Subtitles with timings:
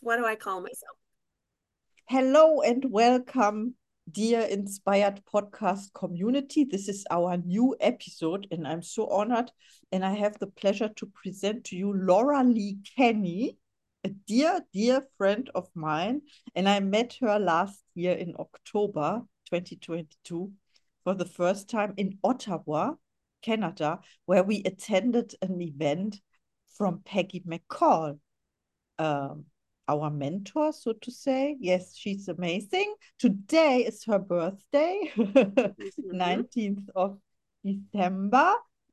[0.00, 0.96] What do I call myself?
[2.08, 3.74] Hello and welcome,
[4.10, 6.64] dear inspired podcast community.
[6.64, 9.50] This is our new episode, and I'm so honored.
[9.90, 13.56] And I have the pleasure to present to you Laura Lee Kenny,
[14.04, 16.22] a dear, dear friend of mine.
[16.54, 20.52] And I met her last year in October 2022
[21.02, 22.92] for the first time in Ottawa,
[23.42, 26.20] Canada, where we attended an event
[26.76, 28.20] from Peggy McColl.
[28.98, 29.46] Um,
[29.88, 31.56] our mentor, so to say.
[31.60, 32.94] Yes, she's amazing.
[33.18, 36.14] Today is her birthday, mm-hmm.
[36.14, 37.18] 19th of
[37.64, 38.52] December.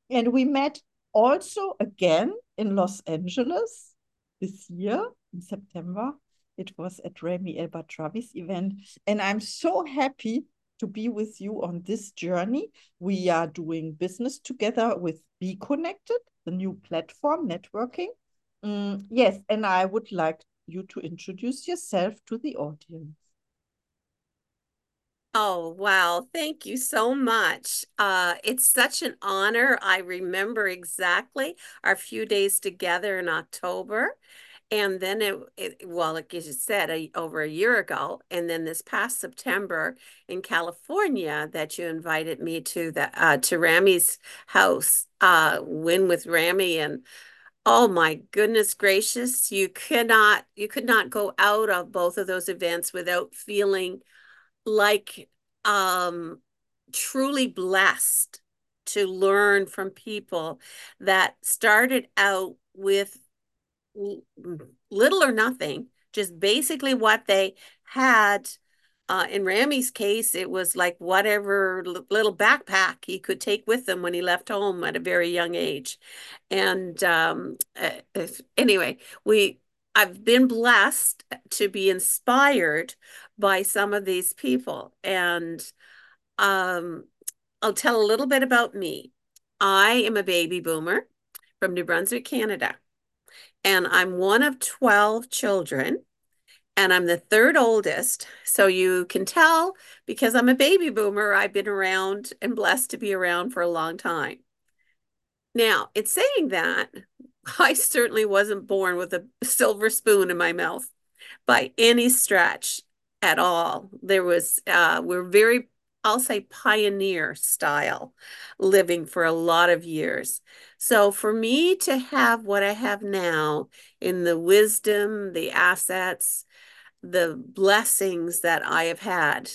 [0.10, 0.82] And we met
[1.14, 3.94] also again in Los Angeles
[4.42, 6.14] this year in September.
[6.58, 8.76] It was at Rami El Batrawi's event.
[9.06, 10.46] And I'm so happy
[10.80, 12.70] to be with you on this journey.
[13.00, 18.08] We are doing business together with Be Connected, the new platform networking.
[18.64, 23.16] Mm, yes, and I would like you to introduce yourself to the audience.
[25.38, 26.28] Oh, wow.
[26.34, 27.84] Thank you so much.
[28.00, 29.78] Uh, it's such an honor.
[29.82, 34.16] I remember exactly our few days together in October.
[34.72, 38.64] And then it, it well, like you said, a, over a year ago, and then
[38.64, 39.96] this past September
[40.28, 46.26] in California, that you invited me to the uh, to Rami's house, uh, win with
[46.26, 47.04] Rami, and
[47.66, 52.48] Oh my goodness gracious, you cannot you could not go out of both of those
[52.48, 54.02] events without feeling
[54.66, 55.30] like
[55.66, 56.42] um
[56.94, 58.42] truly blessed
[58.88, 60.60] to learn from people
[61.00, 63.18] that started out with
[64.92, 68.50] little or nothing, just basically what they had
[69.08, 74.02] uh, in Rami's case, it was like whatever little backpack he could take with him
[74.02, 76.00] when he left home at a very young age.
[76.50, 79.60] And um, uh, anyway, we
[79.94, 82.96] I've been blessed to be inspired
[83.38, 84.94] by some of these people.
[85.04, 85.62] And
[86.38, 87.06] um,
[87.62, 89.12] I'll tell a little bit about me.
[89.62, 91.08] I am a baby boomer
[91.62, 92.76] from New Brunswick, Canada.
[93.64, 96.04] And I'm one of 12 children
[96.78, 98.28] and I'm the third oldest.
[98.44, 99.76] So you can tell
[100.06, 103.68] because I'm a baby boomer, I've been around and blessed to be around for a
[103.68, 104.40] long time.
[105.54, 106.90] Now, it's saying that
[107.60, 110.90] I certainly wasn't born with a silver spoon in my mouth
[111.46, 112.82] by any stretch
[113.22, 113.90] at all.
[114.02, 115.70] There was, uh, we're very,
[116.06, 118.14] I'll say pioneer style
[118.60, 120.40] living for a lot of years.
[120.78, 126.46] So for me to have what I have now in the wisdom, the assets,
[127.02, 129.50] the blessings that I have had.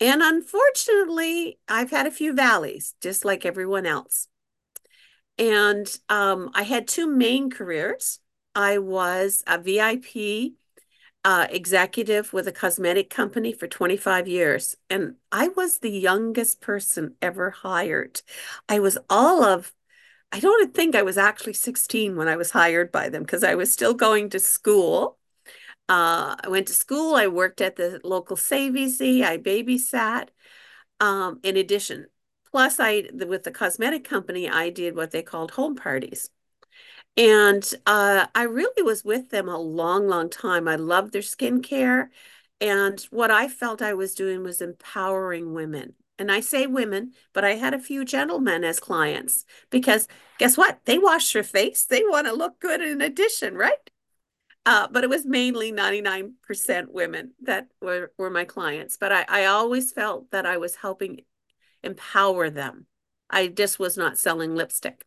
[0.00, 4.28] And unfortunately, I've had a few valleys, just like everyone else.
[5.38, 8.18] And um, I had two main careers.
[8.54, 10.54] I was a VIP
[11.26, 14.76] uh, executive with a cosmetic company for 25 years.
[14.90, 18.22] And I was the youngest person ever hired.
[18.70, 19.74] I was all of,
[20.32, 23.56] I don't think I was actually 16 when I was hired by them because I
[23.56, 25.18] was still going to school
[25.88, 27.14] uh, I went to school.
[27.14, 30.28] I worked at the local Savvy I babysat.
[31.00, 32.06] Um, in addition,
[32.50, 36.30] plus I with the cosmetic company, I did what they called home parties.
[37.16, 40.68] And uh, I really was with them a long, long time.
[40.68, 42.08] I loved their skincare.
[42.60, 45.94] And what I felt I was doing was empowering women.
[46.18, 50.80] And I say women, but I had a few gentlemen as clients because guess what?
[50.86, 51.84] They wash their face.
[51.84, 53.90] They want to look good in addition, right?
[54.64, 58.96] Uh, but it was mainly 99% women that were, were my clients.
[58.96, 61.20] But I, I always felt that I was helping
[61.82, 62.86] empower them.
[63.28, 65.04] I just was not selling lipstick.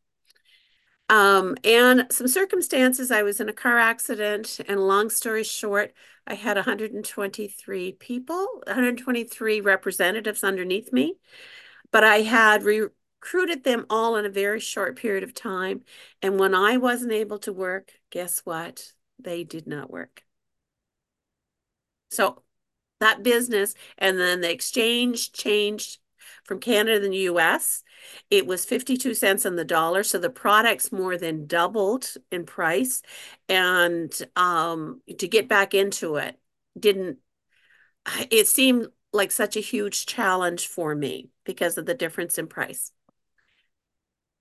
[1.09, 5.93] Um, and some circumstances, I was in a car accident, and long story short,
[6.27, 11.15] I had 123 people, 123 representatives underneath me,
[11.91, 15.81] but I had recruited them all in a very short period of time.
[16.21, 18.93] And when I wasn't able to work, guess what?
[19.19, 20.23] they did not work.
[22.09, 22.41] So
[22.99, 25.99] that business and then the exchange changed
[26.43, 27.83] from Canada to the US.
[28.29, 30.03] It was 52 cents on the dollar.
[30.03, 33.01] So the products more than doubled in price.
[33.47, 36.39] And um, to get back into it
[36.79, 37.19] didn't,
[38.31, 42.91] it seemed like such a huge challenge for me because of the difference in price.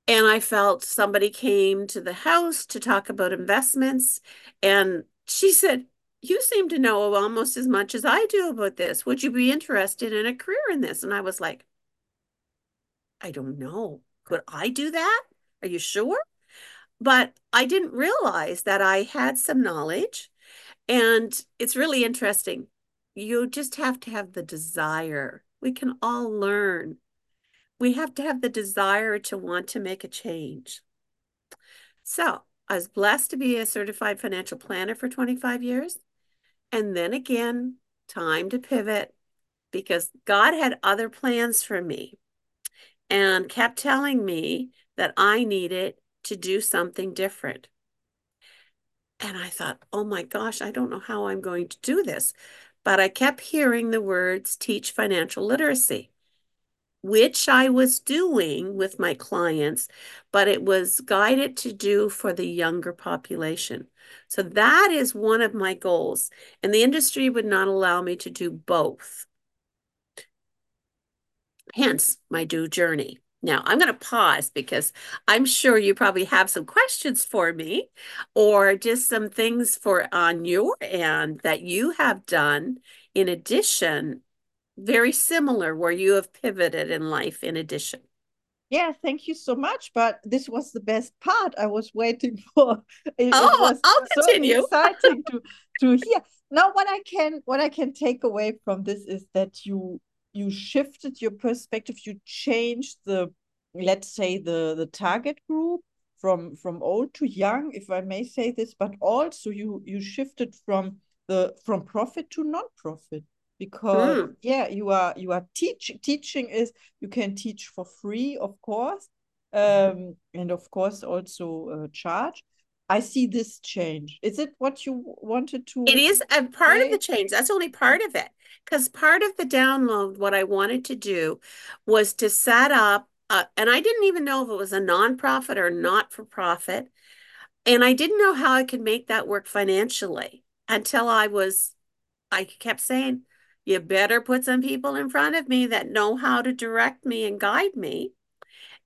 [0.07, 4.21] And I felt somebody came to the house to talk about investments.
[4.63, 5.85] And she said,
[6.23, 9.05] You seem to know almost as much as I do about this.
[9.05, 11.03] Would you be interested in a career in this?
[11.03, 11.65] And I was like,
[13.21, 14.03] I don't know.
[14.25, 15.23] Could I do that?
[15.63, 16.21] Are you sure?
[17.01, 20.31] But I didn't realize that I had some knowledge
[20.89, 22.69] And it's really interesting.
[23.15, 25.45] You just have to have the desire.
[25.63, 26.99] We can all learn.
[27.81, 30.83] We have to have the desire to want to make a change.
[32.03, 35.99] So I was blessed to be a certified financial planner for 25 years.
[36.73, 37.77] And then again,
[38.09, 39.15] time to pivot
[39.73, 42.19] because God had other plans for me
[43.11, 45.95] and kept telling me that I needed
[46.25, 47.69] to do something different.
[49.21, 52.33] And I thought, oh my gosh, I don't know how I'm going to do this.
[52.85, 56.11] But I kept hearing the words teach financial literacy,
[57.03, 59.89] which I was doing with my clients,
[60.33, 63.89] but it was guided to do for the younger population.
[64.29, 66.31] So that is one of my goals.
[66.63, 69.28] And the industry would not allow me to do both.
[71.75, 73.19] Hence my due journey.
[73.41, 74.93] Now, I'm going to pause because
[75.29, 77.89] I'm sure you probably have some questions for me
[78.35, 82.79] or just some things for on your end that you have done
[83.15, 84.23] in addition,
[84.77, 88.01] very similar where you have pivoted in life in addition.
[88.71, 89.93] Yeah, thank you so much.
[89.95, 92.83] But this was the best part I was waiting for.
[93.17, 94.59] It, oh, it was I'll so continue.
[94.65, 95.43] exciting to
[95.81, 96.21] to hear.
[96.51, 100.01] Now, what I can what I can take away from this is that you
[100.33, 103.33] you shifted your perspective you changed the
[103.75, 105.81] let's say the the target group
[106.19, 110.55] from from old to young if i may say this but also you you shifted
[110.67, 110.97] from
[111.29, 113.23] the from profit to non-profit
[113.59, 114.35] because mm.
[114.43, 119.09] yeah you are you are teaching teaching is you can teach for free of course
[119.53, 122.43] um and of course also uh, charge
[122.89, 124.19] I see this change.
[124.23, 125.85] Is it what you wanted to?
[125.87, 126.87] It is a part say?
[126.87, 127.31] of the change.
[127.31, 128.29] That's only part of it.
[128.65, 131.41] Because part of the download, what I wanted to do
[131.87, 135.57] was to set up, uh, and I didn't even know if it was a nonprofit
[135.57, 136.89] or not for profit.
[137.67, 141.75] And I didn't know how I could make that work financially until I was,
[142.31, 143.23] I kept saying,
[143.67, 147.27] you better put some people in front of me that know how to direct me
[147.27, 148.13] and guide me.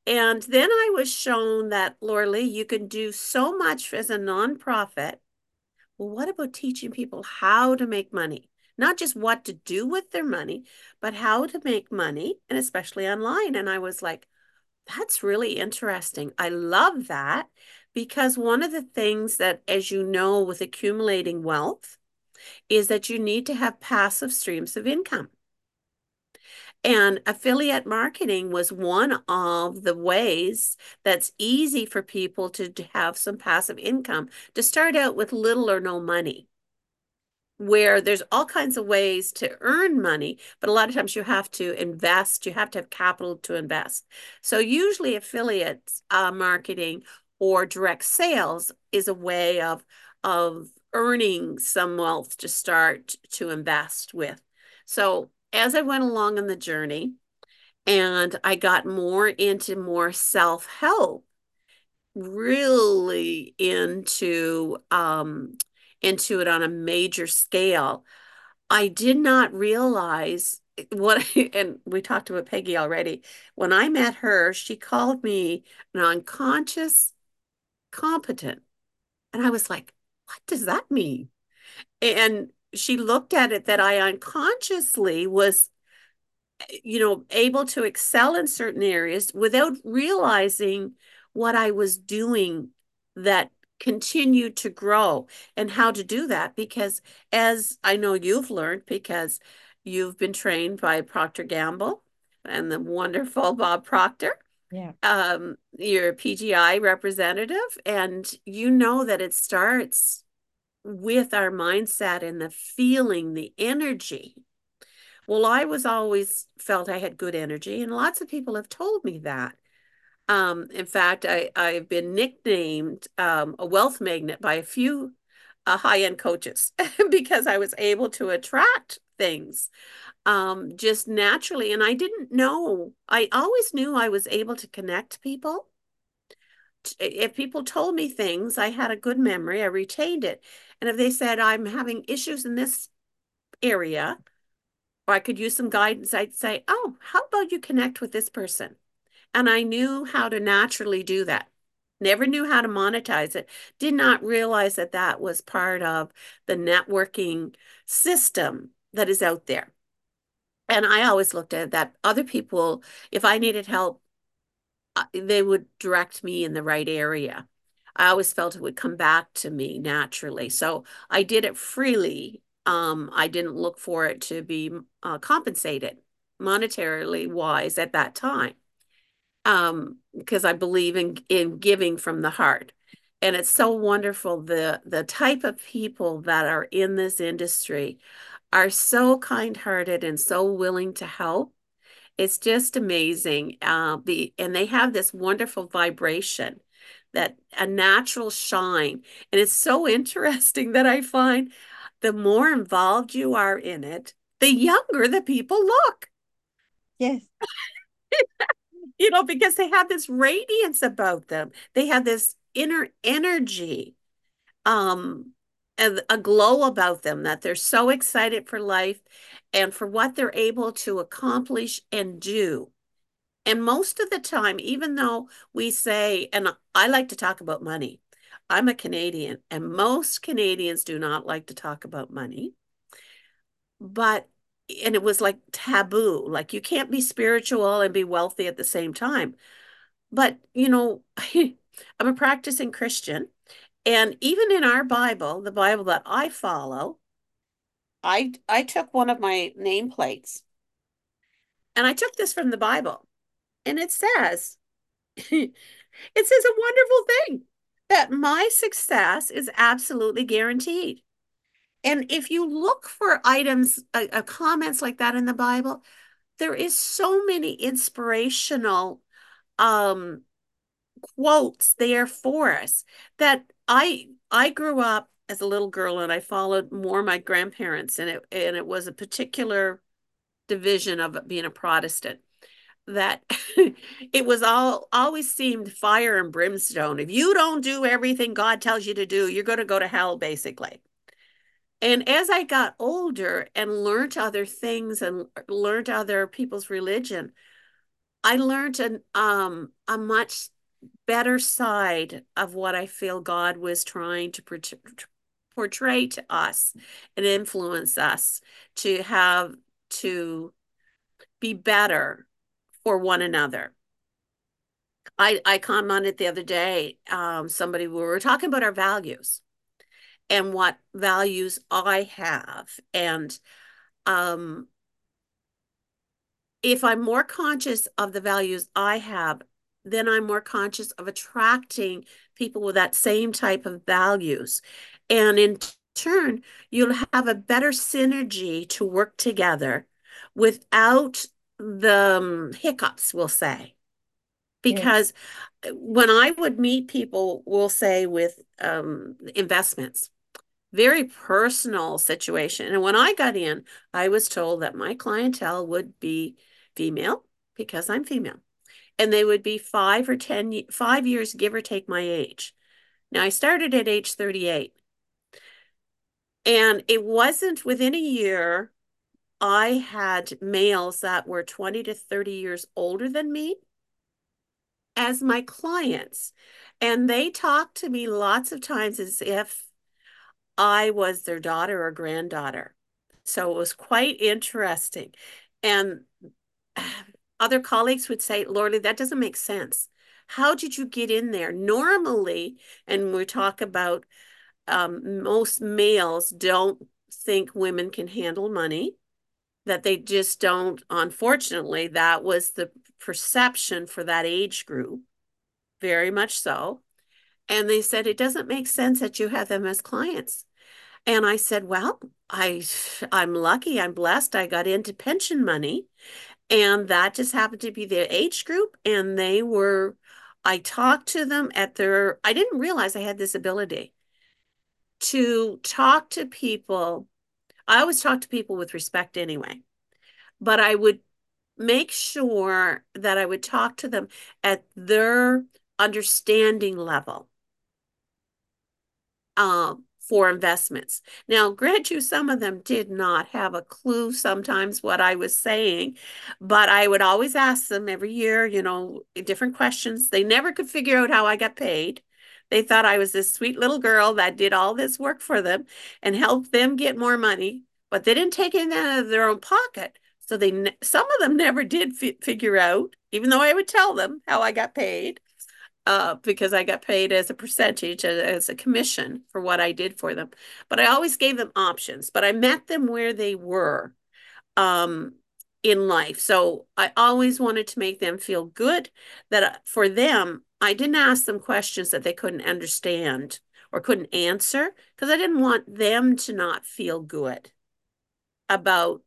[0.07, 5.17] And then I was shown that, Laura you can do so much as a nonprofit.
[5.97, 8.49] Well, what about teaching people how to make money?
[8.77, 10.65] Not just what to do with their money,
[11.01, 13.55] but how to make money, and especially online.
[13.55, 14.27] And I was like,
[14.87, 16.33] that's really interesting.
[16.39, 17.49] I love that
[17.95, 21.99] because one of the things that, as you know, with accumulating wealth,
[22.69, 25.29] is that you need to have passive streams of income.
[26.84, 33.38] And affiliate marketing was one of the ways that's easy for people to, have some
[33.38, 36.49] passive income to start out with little or no money.
[37.58, 41.23] Where there's all kinds of ways to earn money, but a lot of times you
[41.23, 44.05] have to invest, you have to have capital to invest.
[44.40, 47.05] So, usually, affiliate uh, marketing
[47.38, 49.84] or direct sales is a way of,
[50.25, 54.43] of earning some wealth to start to invest with.
[54.84, 57.15] So, as I went along on the journey
[57.87, 61.27] and I got more into more self help,
[62.15, 65.57] really into um,
[66.01, 68.05] into it on a major scale,
[68.71, 70.61] I did not realize
[70.91, 73.23] what and we talked about Peggy already.
[73.55, 75.65] When I met her, she called me
[75.95, 77.13] an unconscious
[77.91, 78.63] competent.
[79.33, 79.93] And I was like,
[80.27, 81.29] what does that mean?
[82.01, 85.70] And she looked at it that I unconsciously was,
[86.82, 90.93] you know, able to excel in certain areas without realizing
[91.32, 92.70] what I was doing
[93.17, 96.55] that continued to grow and how to do that.
[96.56, 99.41] Because as I know you've learned, because
[99.85, 101.94] you've been trained by Proctor Gallagher
[102.44, 104.39] and the wonderful Bob Proctor.
[104.70, 104.93] Yeah.
[105.03, 110.25] Um, you're a PGI representative, and you know that it starts
[110.84, 114.36] with our mindset and the feeling, the energy.
[115.29, 119.05] Well, I was always felt I had good energy, and lots of people have told
[119.05, 119.55] me that.
[120.29, 125.12] Um, in fact, I, I've been nicknamed um, a wealth magnet by a few
[125.67, 126.72] uh, high end coaches
[127.10, 129.69] because I was able to attract things
[130.27, 131.72] um, just naturally.
[131.72, 135.69] And I didn't know, I always knew I was able to connect people
[137.01, 140.43] if people told me things, I had a good memory, I retained it.
[140.81, 142.89] And if they said, I'm having issues in this
[143.62, 144.19] area,
[145.08, 148.31] or I could use some guidance, I'd say, Oh, how about you connect with this
[148.31, 148.77] person?
[149.34, 151.48] And I knew how to naturally do that.
[152.01, 153.48] Never knew how to monetize it.
[153.79, 156.12] Did not realize that that was part of
[156.46, 157.55] the networking
[157.86, 159.72] system that is out there.
[160.69, 164.02] And I always looked at that other people, if I needed help,
[165.13, 167.49] they would direct me in the right area.
[167.94, 170.49] I always felt it would come back to me naturally.
[170.49, 172.43] So I did it freely.
[172.65, 174.70] Um, I didn't look for it to be
[175.03, 175.99] uh, compensated
[176.41, 178.55] monetarily wise at that time
[179.44, 182.72] um, because I believe in in giving from the heart.
[183.20, 187.99] And it's so wonderful the the type of people that are in this industry
[188.53, 191.55] are so kind-hearted and so willing to help.
[192.19, 193.57] It's just amazing.
[193.63, 196.61] Uh, the and they have this wonderful vibration
[197.15, 199.03] that a natural shine.
[199.33, 201.53] And it's so interesting that I find
[202.01, 206.11] the more involved you are in it, the younger the people look.
[206.99, 207.23] Yes.
[208.99, 211.51] you know, because they have this radiance about them.
[211.75, 213.95] They have this inner energy,
[214.65, 215.33] um,
[215.82, 219.01] a, a glow about them that they're so excited for life
[219.53, 222.70] and for what they're able to accomplish and do.
[223.44, 227.62] And most of the time, even though we say, and I like to talk about
[227.62, 228.01] money,
[228.48, 232.55] I'm a Canadian, and most Canadians do not like to talk about money.
[233.81, 234.29] But,
[234.84, 238.65] and it was like taboo, like you can't be spiritual and be wealthy at the
[238.65, 239.34] same time.
[240.12, 241.03] But, you know,
[241.34, 243.29] I'm a practicing Christian.
[243.84, 246.98] And even in our Bible, the Bible that I follow,
[248.03, 250.43] I I took one of my nameplates
[251.74, 253.06] and I took this from the Bible.
[253.65, 254.56] And it says,
[255.17, 255.27] it
[256.17, 257.43] says a wonderful thing
[257.89, 261.01] that my success is absolutely guaranteed.
[261.84, 265.82] And if you look for items, uh, uh, comments like that in the Bible,
[266.39, 269.01] there is so many inspirational
[269.58, 270.22] um,
[271.17, 272.84] quotes there for us
[273.19, 277.99] that I I grew up as a little girl and I followed more my grandparents
[277.99, 279.81] and it and it was a particular
[280.49, 282.21] division of being a Protestant
[282.87, 283.23] that
[284.13, 286.99] it was all always seemed fire and brimstone.
[286.99, 289.87] If you don't do everything God tells you to do, you're going to go to
[289.89, 290.81] hell, basically.
[291.81, 297.33] And as I got older and learned other things and learned other people's religion,
[298.23, 300.49] I learned an, um, a much
[301.06, 304.43] better side of what I feel God was trying to
[305.55, 306.74] portray to us
[307.17, 308.41] and influence us
[308.77, 309.55] to have
[309.91, 310.53] to
[311.41, 312.27] be better
[312.84, 313.72] for one another.
[315.19, 319.41] I, I commented the other day, um, somebody, we were talking about our values
[320.31, 322.69] and what values I have.
[322.94, 323.39] And
[324.06, 324.69] um,
[326.62, 329.43] if I'm more conscious of the values I have,
[329.84, 334.62] then I'm more conscious of attracting people with that same type of values.
[335.10, 335.58] And in
[335.94, 339.86] turn, you'll have a better synergy to work together
[340.34, 341.27] without
[341.58, 343.74] the um, hiccups, we'll say.
[344.62, 345.12] Because
[345.65, 345.72] yeah.
[345.74, 350.10] when I would meet people, we'll say with um, investments,
[350.72, 352.72] very personal situation.
[352.72, 356.36] And when I got in, I was told that my clientele would be
[356.77, 357.24] female
[357.56, 358.39] because I'm female.
[358.99, 362.55] And they would be five or ten, five years, give or take my age.
[363.11, 364.72] Now I started at age 38.
[366.44, 368.72] And it wasn't within a year
[369.41, 373.56] I had males that were 20 to 30 years older than me
[374.96, 376.32] as my clients.
[376.81, 379.65] And they talked to me lots of times as if
[380.56, 382.75] I was their daughter or granddaughter.
[383.25, 385.13] So it was quite interesting.
[385.63, 386.03] And
[387.43, 389.89] other colleagues would say, Laura Lee, that doesn't make sense.
[390.29, 391.53] How did you get in there?
[391.53, 392.56] Normally,
[392.87, 394.05] and we talk about
[394.69, 398.94] um, most males don't think women can handle money
[399.67, 405.01] that they just don't unfortunately that was the perception for that age group
[405.81, 406.81] very much so
[407.49, 410.44] and they said it doesn't make sense that you have them as clients
[411.06, 412.63] and i said well i
[413.13, 415.87] i'm lucky i'm blessed i got into pension money
[416.53, 419.97] and that just happened to be their age group and they were
[420.44, 423.93] i talked to them at their i didn't realize i had this ability
[425.03, 427.09] to talk to people.
[427.69, 429.63] I always talk to people with respect anyway,
[430.41, 431.01] but I would
[431.59, 434.09] make sure that I would talk to them
[434.43, 435.44] at their
[435.79, 437.29] understanding level.
[439.37, 439.75] Uh,
[440.09, 441.01] for investments.
[441.29, 445.37] Now, grant you, some of them did not have a clue sometimes what I was
[445.37, 445.97] saying,
[446.41, 450.11] but I would always ask them every year, you know, different questions.
[450.11, 452.03] They never could figure out how I got paid.
[452.51, 455.65] They thought I was this sweet little girl that did all this work for them
[456.03, 459.41] and helped them get more money, but they didn't take it out of their own
[459.41, 459.99] pocket.
[460.21, 464.23] So they some of them never did figure out, even though I would tell them
[464.27, 465.21] how I got paid.
[465.86, 469.98] Uh, because I got paid as a percentage, as a commission for what I did
[469.98, 470.31] for them.
[470.69, 473.94] But I always gave them options, but I met them where they were
[474.56, 475.15] um,
[475.62, 476.20] in life.
[476.20, 478.91] So I always wanted to make them feel good
[479.31, 483.41] that uh, for them, I didn't ask them questions that they couldn't understand
[483.72, 487.51] or couldn't answer because I didn't want them to not feel good
[488.48, 489.03] about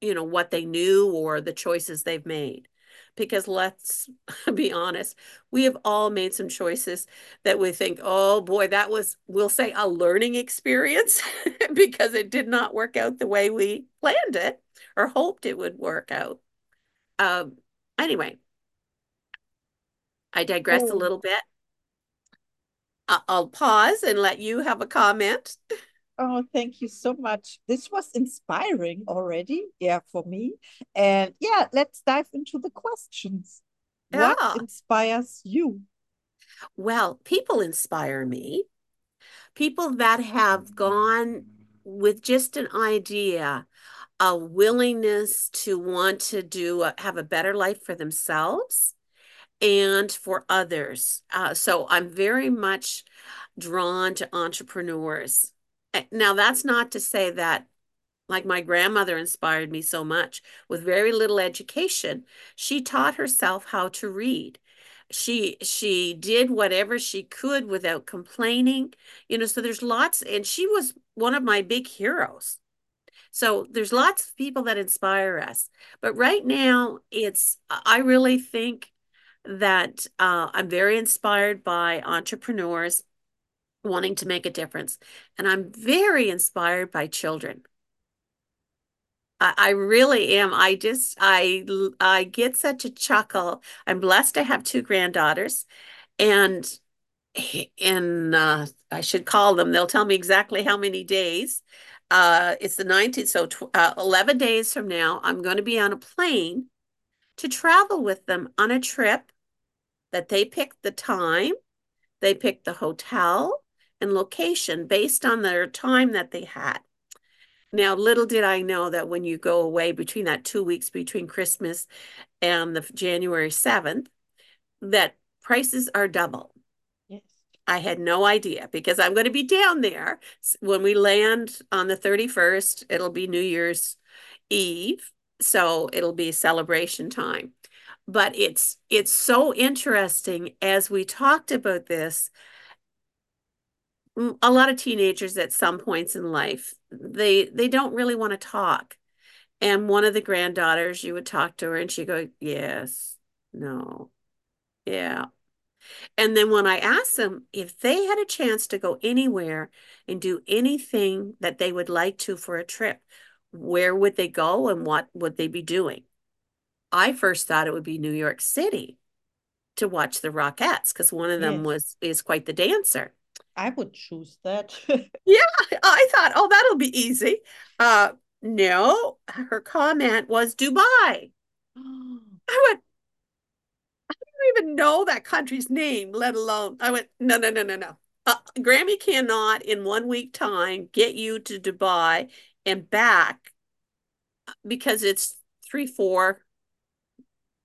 [0.00, 2.68] you know what they knew or the choices they've made
[3.16, 4.08] because let's
[4.54, 5.16] be honest
[5.50, 7.06] we have all made some choices
[7.44, 11.22] that we think oh boy that was we'll say a learning experience
[11.74, 14.60] because it did not work out the way we planned it
[14.96, 16.40] or hoped it would work out
[17.18, 17.56] um
[17.98, 18.36] anyway
[20.32, 20.94] i digress oh.
[20.94, 21.40] a little bit
[23.28, 25.56] I'll pause and let you have a comment.
[26.16, 27.58] Oh, thank you so much.
[27.66, 30.54] This was inspiring already, yeah, for me.
[30.94, 33.62] And yeah, let's dive into the questions.
[34.12, 34.34] Yeah.
[34.38, 35.80] What inspires you?
[36.76, 38.64] Well, people inspire me.
[39.54, 41.46] People that have gone
[41.84, 43.66] with just an idea,
[44.20, 48.94] a willingness to want to do a, have a better life for themselves
[49.60, 51.22] and for others.
[51.32, 53.04] Uh, so I'm very much
[53.58, 55.53] drawn to entrepreneurs.
[56.12, 57.66] Now, that's not to say that,
[58.28, 62.24] like my grandmother inspired me so much with very little education,
[62.56, 64.58] she taught herself how to read.
[65.10, 68.94] She she did whatever she could without complaining.
[69.28, 72.58] You know, so there's lots, and she was one of my big heroes.
[73.30, 75.68] So there's lots of people that inspire us.
[76.00, 78.92] But right now, it's I really think
[79.44, 83.02] that uh, I'm very inspired by entrepreneurs
[83.84, 84.98] wanting to make a difference.
[85.38, 87.62] And I'm very inspired by children.
[89.40, 90.52] I, I really am.
[90.54, 91.64] I just, I,
[92.00, 93.62] I get such a chuckle.
[93.86, 95.66] I'm blessed to have two granddaughters
[96.18, 96.68] and
[97.76, 101.62] in, uh, I should call them, they'll tell me exactly how many days.
[102.10, 105.92] Uh, it's the 19th, so uh, 11 days from now, I'm going to be on
[105.92, 106.66] a plane
[107.38, 109.32] to travel with them on a trip
[110.12, 111.54] that they picked the time,
[112.20, 113.63] they picked the hotel
[114.04, 116.78] and location based on their time that they had.
[117.72, 121.26] Now, little did I know that when you go away between that two weeks between
[121.26, 121.88] Christmas
[122.42, 124.06] and the January 7th,
[124.82, 126.52] that prices are double.
[127.08, 127.22] Yes.
[127.66, 130.20] I had no idea because I'm going to be down there
[130.60, 132.84] when we land on the 31st.
[132.90, 133.96] It'll be New Year's
[134.50, 135.10] Eve.
[135.40, 137.54] So it'll be celebration time
[138.06, 142.30] but it's it's so interesting as we talked about this
[144.16, 148.36] a lot of teenagers at some points in life they they don't really want to
[148.36, 148.96] talk
[149.60, 153.16] and one of the granddaughters you would talk to her and she'd go yes
[153.52, 154.10] no
[154.86, 155.26] yeah
[156.16, 159.68] and then when i asked them if they had a chance to go anywhere
[160.06, 163.00] and do anything that they would like to for a trip
[163.50, 166.02] where would they go and what would they be doing
[166.94, 168.98] I first thought it would be New York City
[169.76, 171.66] to watch the Rockettes because one of them yes.
[171.66, 173.12] was is quite the dancer.
[173.56, 174.78] I would choose that.
[174.88, 175.38] yeah,
[175.82, 177.38] I thought, oh, that'll be easy.
[177.78, 178.12] Uh,
[178.42, 180.82] no, her comment was Dubai.
[181.76, 182.80] I went,
[184.10, 186.76] I don't even know that country's name, let alone.
[186.80, 187.96] I went, no, no, no, no, no.
[188.26, 192.30] Uh, Grammy cannot in one week time get you to Dubai
[192.64, 193.52] and back
[194.66, 196.40] because it's three, four,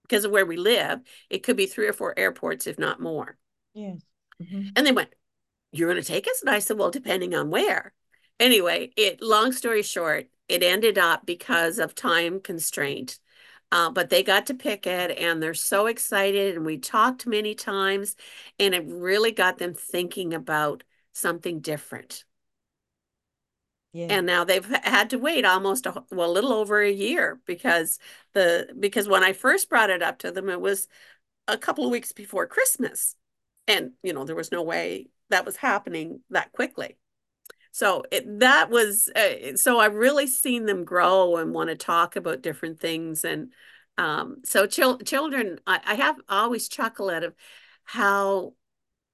[0.04, 1.00] because of where we live,
[1.30, 3.38] it could be three or four airports, if not more.
[3.74, 4.02] Yes.
[4.42, 4.70] Mm-hmm.
[4.76, 5.14] And they went,
[5.72, 6.42] You're going to take us?
[6.42, 7.94] And I said, Well, depending on where.
[8.40, 13.20] Anyway, it long story short, it ended up because of time constraint.
[13.72, 16.56] Uh, but they got to pick it and they're so excited.
[16.56, 18.16] And we talked many times,
[18.58, 22.26] and it really got them thinking about something different.
[23.92, 24.08] Yeah.
[24.10, 28.00] And now they've had to wait almost a, well, a little over a year because
[28.34, 30.88] the because when I first brought it up to them, it was
[31.48, 33.16] a couple of weeks before Christmas,
[33.70, 36.98] and you know there was no way that was happening that quickly.
[37.72, 42.18] So it, that was uh, so I've really seen them grow and want to talk
[42.18, 43.54] about different things, and
[43.98, 47.34] um, so chil- children, I, I have always chuckle at of
[47.86, 48.56] how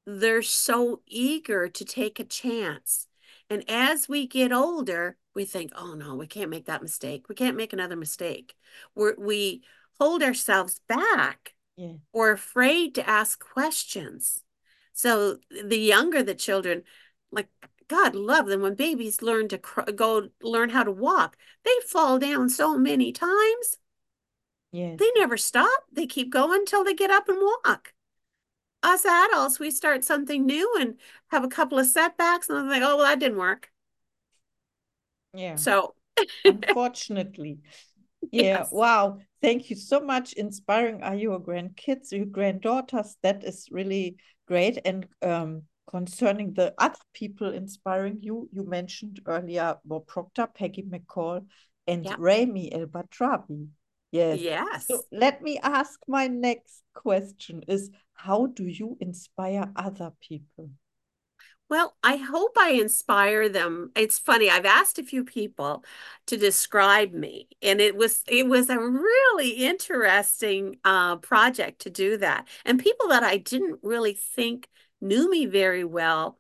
[0.08, 3.08] they're so eager to take a chance
[3.50, 7.30] and as we get older, we think, oh no, we can't make that mistake.
[7.30, 8.56] We can't make another mistake.
[8.96, 9.64] We're, we
[10.00, 11.54] hold ourselves back.
[11.78, 11.94] Yeah.
[12.14, 14.42] We're afraid to ask questions.
[14.96, 16.84] So the younger the children,
[17.30, 17.50] like
[17.90, 22.18] God love them when babies learn to cr- go learn how to walk, they fall
[22.18, 23.78] down so many times.
[24.72, 24.98] Yes.
[24.98, 25.84] They never stop.
[25.92, 27.94] They keep going until they get up and walk.
[28.84, 30.96] us adults, we start something new and
[31.28, 33.70] have a couple of setbacks, and then like, oh, well, that didn't work.
[35.34, 35.56] Yeah.
[35.56, 35.96] So,
[36.46, 37.60] unfortunately.
[38.32, 38.72] Yeah, yes.
[38.72, 39.20] wow.
[39.42, 40.34] Thank you so much.
[40.34, 43.16] Inspiring are your grandkids, your granddaughters.
[43.22, 44.80] That is really great.
[44.86, 51.46] And um, concerning the other people inspiring you, you mentioned earlier Bob Proctor, Peggy McColl,
[51.88, 52.16] and Yep.
[52.18, 53.68] Rami El Batrawi.
[54.12, 54.40] Yes.
[54.40, 54.88] Yes.
[54.88, 60.70] So let me ask my next question is how do you inspire other people?
[61.68, 63.92] Well, I hope I inspire them.
[63.96, 65.84] It's funny, I've asked a few people
[66.28, 72.18] to describe me, and it was it was a really interesting uh, project to do
[72.18, 72.48] that.
[72.66, 74.70] And people that I didn't really think
[75.02, 76.38] knew me very well.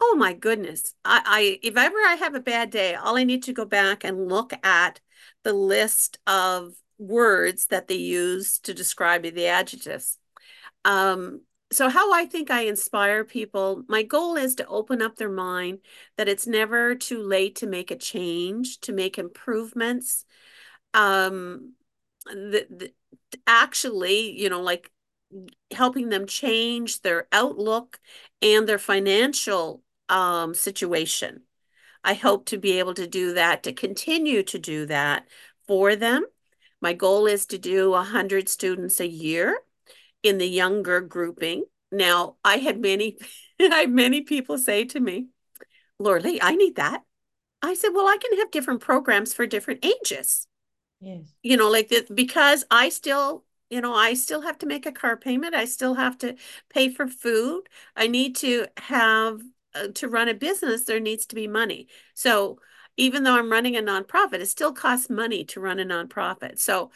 [0.00, 0.94] Oh my goodness.
[1.04, 4.04] I, I if ever I have a bad day, all I need to go back
[4.04, 5.00] and look at
[5.44, 10.18] the list of words that they use to describe me, the adjectives.
[10.84, 11.42] Um,
[11.74, 15.80] so how I think I inspire people, my goal is to open up their mind
[16.16, 20.24] that it's never too late to make a change, to make improvements.
[20.94, 21.74] Um,
[22.26, 22.92] the, the,
[23.46, 24.90] actually, you know, like
[25.72, 27.98] helping them change their outlook
[28.40, 31.42] and their financial um, situation.
[32.04, 35.26] I hope to be able to do that, to continue to do that
[35.66, 36.24] for them.
[36.80, 39.58] My goal is to do 100 students a year
[40.24, 41.64] in the younger grouping.
[41.92, 43.18] Now, I had many,
[43.60, 45.28] I had many people say to me,
[45.98, 47.02] Laura Lee, I need that.
[47.62, 50.46] I said, well, I can have different programs for different ages.
[51.00, 51.32] Yes.
[51.42, 54.92] You know, like that because I still, you know, I still have to make a
[54.92, 55.54] car payment.
[55.54, 56.36] I still have to
[56.68, 57.62] pay for food.
[57.96, 59.40] I need to have
[59.74, 61.88] uh, to run a business, there needs to be money.
[62.14, 62.58] So
[62.96, 66.58] even though I'm running a nonprofit, it still costs money to run a nonprofit.
[66.58, 66.90] So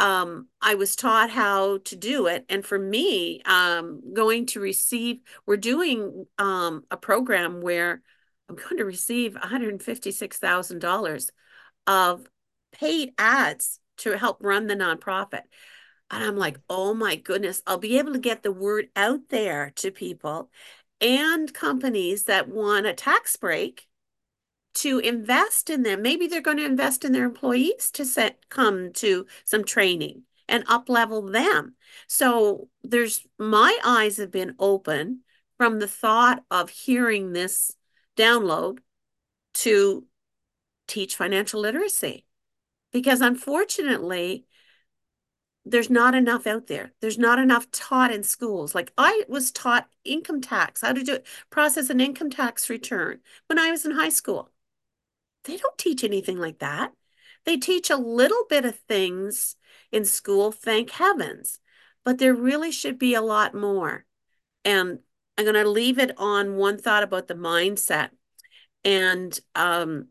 [0.00, 2.46] um, I was taught how to do it.
[2.48, 8.00] And for me, um, going to receive, we're doing um, a program where
[8.48, 11.30] I'm going to receive $156,000
[11.86, 12.26] of
[12.72, 15.42] paid ads to help run the nonprofit.
[16.10, 19.72] And I'm like, oh my goodness, I'll be able to get the word out there
[19.76, 20.50] to people
[21.00, 23.86] and companies that want a tax break
[24.74, 26.02] to invest in them.
[26.02, 30.64] Maybe they're going to invest in their employees to set, come to some training and
[30.68, 31.74] up level them.
[32.06, 35.20] So there's my eyes have been open
[35.56, 37.76] from the thought of hearing this
[38.16, 38.78] download
[39.54, 40.06] to
[40.86, 42.26] teach financial literacy.
[42.92, 44.46] Because unfortunately,
[45.64, 46.92] there's not enough out there.
[47.00, 48.74] There's not enough taught in schools.
[48.74, 53.20] Like I was taught income tax, how to do it, process an income tax return
[53.46, 54.50] when I was in high school.
[55.44, 56.92] They don't teach anything like that.
[57.44, 59.56] They teach a little bit of things
[59.90, 61.58] in school, thank heavens,
[62.04, 64.04] but there really should be a lot more.
[64.64, 65.00] And
[65.38, 68.10] I'm going to leave it on one thought about the mindset.
[68.84, 70.08] And um,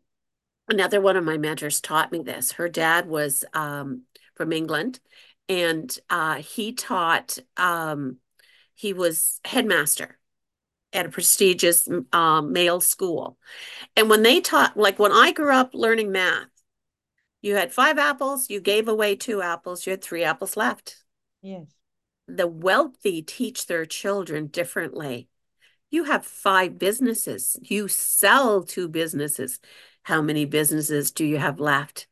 [0.68, 2.52] another one of my mentors taught me this.
[2.52, 4.02] Her dad was um,
[4.34, 5.00] from England,
[5.48, 7.38] and uh, he taught.
[7.56, 8.18] Um,
[8.74, 10.19] he was headmaster
[10.92, 13.38] at a prestigious um, male school,
[13.96, 16.48] and when they taught, like when I grew up learning math,
[17.42, 20.96] you had five apples, you gave away two apples, you had three apples left.
[21.42, 21.66] Yes.
[22.28, 25.28] The wealthy teach their children differently.
[25.90, 29.58] You have five businesses, you sell two businesses.
[30.02, 32.06] How many businesses do you have left?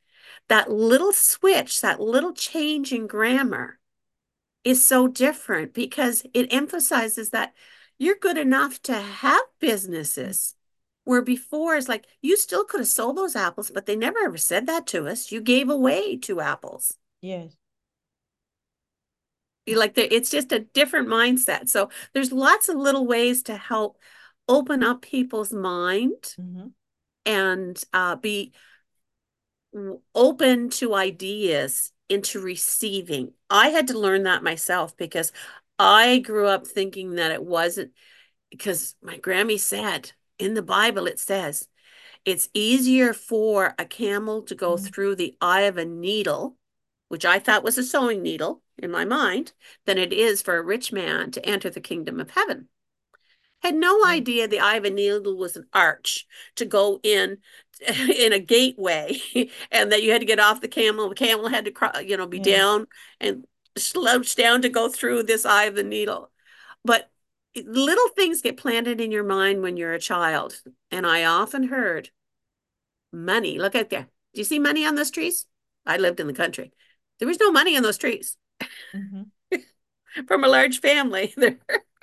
[0.48, 3.78] That little switch, that little change in grammar
[4.64, 7.54] is so different because it emphasizes that
[7.98, 10.54] you're good enough to have businesses.
[11.04, 14.37] Where before it's like you still could have sold those apples, but they never ever
[14.37, 15.32] said that to us.
[15.32, 16.98] You gave away two apples.
[17.22, 17.56] Yes.
[19.64, 21.68] You like it's just a different mindset.
[21.70, 23.98] So there's lots of little ways to help
[24.48, 26.72] open up people's mind Mhm.
[27.24, 28.52] and uh, be
[30.14, 33.32] open to ideas into receiving.
[33.50, 35.32] I had to learn that myself because
[35.78, 37.92] I grew up thinking that it wasn't
[38.50, 41.68] because my Grammy said in the Bible, it says
[42.24, 44.92] it's easier for a camel to go Mhm.
[44.92, 46.56] through the eye of a needle,
[47.08, 49.52] which I thought was a sewing needle in my mind,
[49.86, 52.68] than it is for a rich man to enter the kingdom of heaven.
[53.62, 54.12] Had no Yeah.
[54.12, 57.38] idea the eye of a needle was an arch to go in
[57.80, 59.18] in a gateway
[59.70, 61.08] and that you had to get off the camel.
[61.08, 62.56] The camel had to, you know, be Yeah.
[62.56, 62.86] down
[63.20, 63.46] and
[63.78, 66.30] slouch down to go through this eye of the needle.
[66.84, 67.10] But
[67.56, 70.62] little things get planted in your mind when you're a child.
[70.90, 72.10] And I often heard
[73.12, 73.58] money.
[73.58, 74.08] Look out there.
[74.34, 75.46] Do you see money on those trees?
[75.86, 76.72] I lived in the country.
[77.18, 78.36] There was no money in those trees
[78.94, 79.30] Mhm.
[80.26, 81.34] from a large family.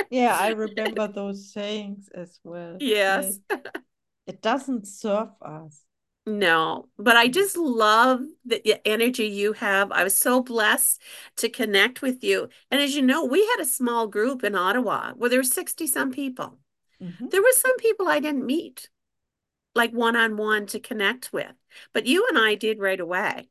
[0.10, 2.78] Yeah, I remember those sayings as well.
[2.80, 3.40] Yes.
[3.50, 3.60] Yes.
[4.28, 5.84] It doesn't serve us.
[6.28, 9.92] No, but I just love the energy you have.
[9.92, 11.00] I was so blessed
[11.38, 12.50] to connect with you.
[12.72, 15.86] And as you know, we had a small group in Ottawa where there were 60
[15.86, 16.58] some people.
[17.00, 17.30] Mhm.
[17.30, 18.90] There were some people I didn't meet,
[19.76, 21.54] like one on one to connect with,
[21.94, 23.50] but you and I did right away.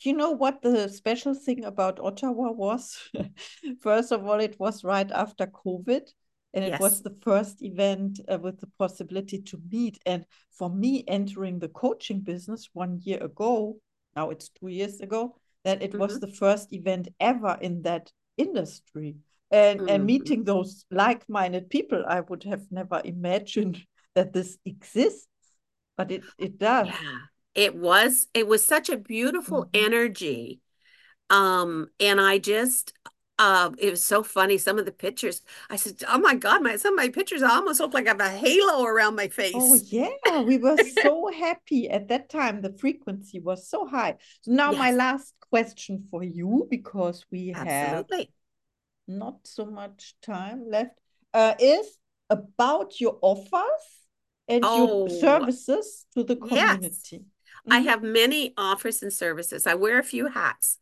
[0.00, 3.10] You know what the special thing about Ottawa was?
[3.80, 6.12] First of all, it was right after COVID,
[6.54, 9.98] and it was the first event uh, with the possibility to meet.
[10.06, 13.76] And for me, entering the coaching business one year ago,
[14.16, 18.10] now it's two years ago, that it was hmm the first event ever in that
[18.36, 19.16] industry.
[19.50, 23.84] And and hmm meeting those like-minded people, I would have never imagined
[24.14, 25.28] that this exists,
[25.96, 27.00] but it it does.
[27.00, 27.18] Yeah.
[27.54, 29.72] It was it was such a beautiful Mhm.
[29.74, 30.60] energy.
[31.30, 32.94] Um, and I just
[33.38, 34.58] uh it was so funny.
[34.58, 37.80] Some of the pictures, I said, Oh my God, my some of my pictures almost
[37.80, 41.88] look like I have a halo around my face." Oh, yeah, we were so happy
[41.88, 42.60] at that time.
[42.60, 44.16] The frequency was so high.
[44.42, 48.06] So now my last question for you, because we have
[49.06, 50.98] not so much time left,
[51.34, 51.98] uh, is
[52.30, 54.06] about your offers
[54.48, 56.78] and your Oh, services to the yes.
[56.86, 57.24] community.
[57.70, 57.86] I Mhm.
[57.88, 59.66] have many offers and services.
[59.66, 60.78] I wear a few hats.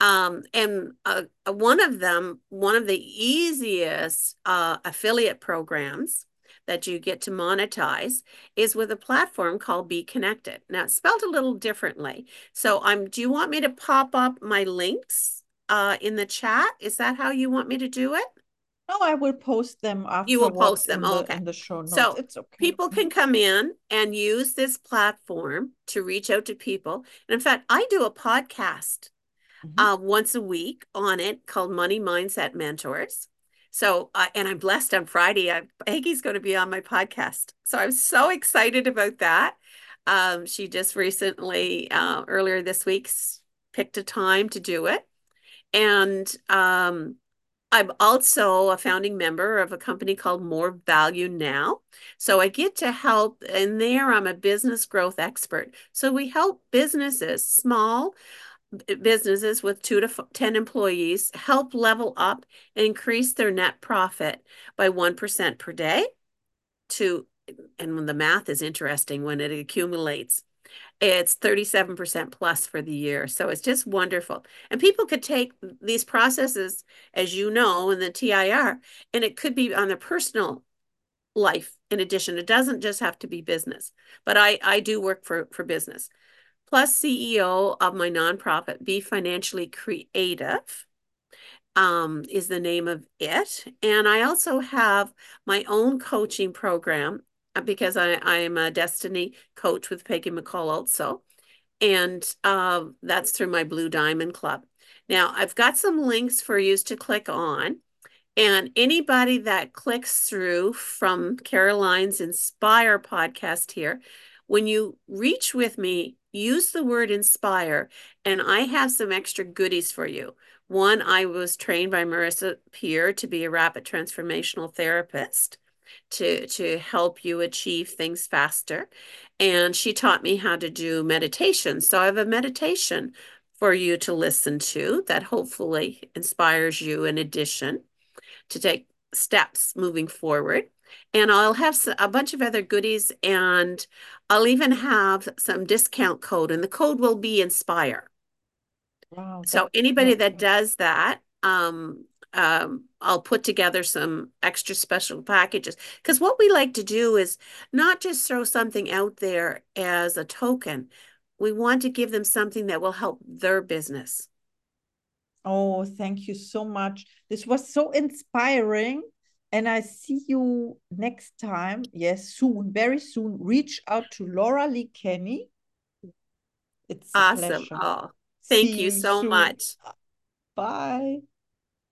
[0.00, 6.24] Um, and uh, one of them, one of the easiest uh, affiliate programs
[6.66, 8.22] that you get to monetize
[8.54, 10.60] is with a platform called Be Connected.
[10.68, 12.26] Now, it's spelled a little differently.
[12.52, 16.70] So, I'm, do you want me to pop up my links uh, in the chat?
[16.80, 18.24] Is that how you want me to do it?
[18.88, 21.04] No, I will post them You will post them.
[21.04, 21.36] Oh, the okay.
[21.36, 21.94] in the show notes.
[21.94, 22.56] So It's okay.
[22.58, 23.14] people can Mhm.
[23.14, 27.04] come in and use this platform to reach out to people.
[27.28, 29.10] And in fact, I do a podcast
[29.64, 29.94] Mhm.
[29.94, 33.28] uh, once a week on it called Money Mindset Mentors.
[33.70, 35.50] So, uh, and I'm blessed on Friday.
[35.50, 37.52] I, going to be on my podcast.
[37.64, 39.54] So I'm so excited about that.
[40.06, 43.10] Um, she just recently, uh, earlier this week,
[43.72, 45.06] picked a time to do it.
[45.74, 47.16] And um,
[47.70, 51.80] I'm also a founding member of a company called More Value Now.
[52.16, 55.74] So I get to help, and there I'm a business growth expert.
[55.92, 58.14] So we help businesses, small
[59.00, 62.44] businesses with two to 10 employees, help level up
[62.76, 64.44] and increase their net profit
[64.76, 66.06] by 1% per day
[66.90, 67.26] to,
[67.78, 70.42] and when the math is interesting, when it accumulates,
[71.00, 73.26] it's 37% plus for the year.
[73.26, 74.44] So it's just wonderful.
[74.70, 78.80] And people could take these processes, as you know, in the TIR,
[79.14, 80.62] and it could be on their personal
[81.34, 82.36] life in addition.
[82.36, 83.92] It doesn't just have to be business,
[84.26, 86.10] but I, I do work for, for business.
[86.68, 90.86] Plus, CEO of my nonprofit, Be Financially Creative,
[91.76, 93.64] um, is the name of it.
[93.82, 95.12] And I also have
[95.46, 97.22] my own coaching program
[97.54, 101.22] uh, because I, I am a destiny coach with Peggy McColl also
[101.80, 104.64] and uh, that's through my Blue Diamond Club.
[105.08, 107.78] Now, I've got some links for you to click on,
[108.36, 114.00] and anybody that clicks through from Caroline's Inspire podcast here,
[114.46, 117.88] when you reach with me, use the word inspire,
[118.24, 120.34] and I have some extra goodies for you.
[120.66, 125.58] One, I was trained by Marissa Peer to be a rapid transformational therapist
[126.10, 128.88] to to help you achieve things faster.
[129.40, 131.80] And she taught me how to do meditation.
[131.80, 133.14] So I have a meditation
[133.58, 137.82] for you to listen to that hopefully inspires you in addition
[138.50, 140.64] to take steps moving forward.
[141.14, 143.86] And I'll have a bunch of other goodies and
[144.30, 148.08] I'll even have some discount code and the code will be inspire.
[149.10, 155.76] Wow, So anybody that does that, um, um, I'll put together some extra special packages.
[156.02, 157.38] Because what we like to do is
[157.72, 160.90] not just throw something out there as a token.
[161.38, 164.28] We want to give them something that will help their business.
[165.44, 167.06] Oh, thank you so much.
[167.28, 169.02] This was so inspiring.
[169.50, 171.82] And I see you next time.
[171.92, 173.38] Yes, soon, very soon.
[173.40, 175.48] Reach out to Laura Lee Kenny.
[176.88, 177.66] It's Awesome.
[177.72, 178.10] Oh,
[178.48, 179.30] thank See you you so soon.
[179.30, 179.76] much.
[180.54, 181.20] Bye.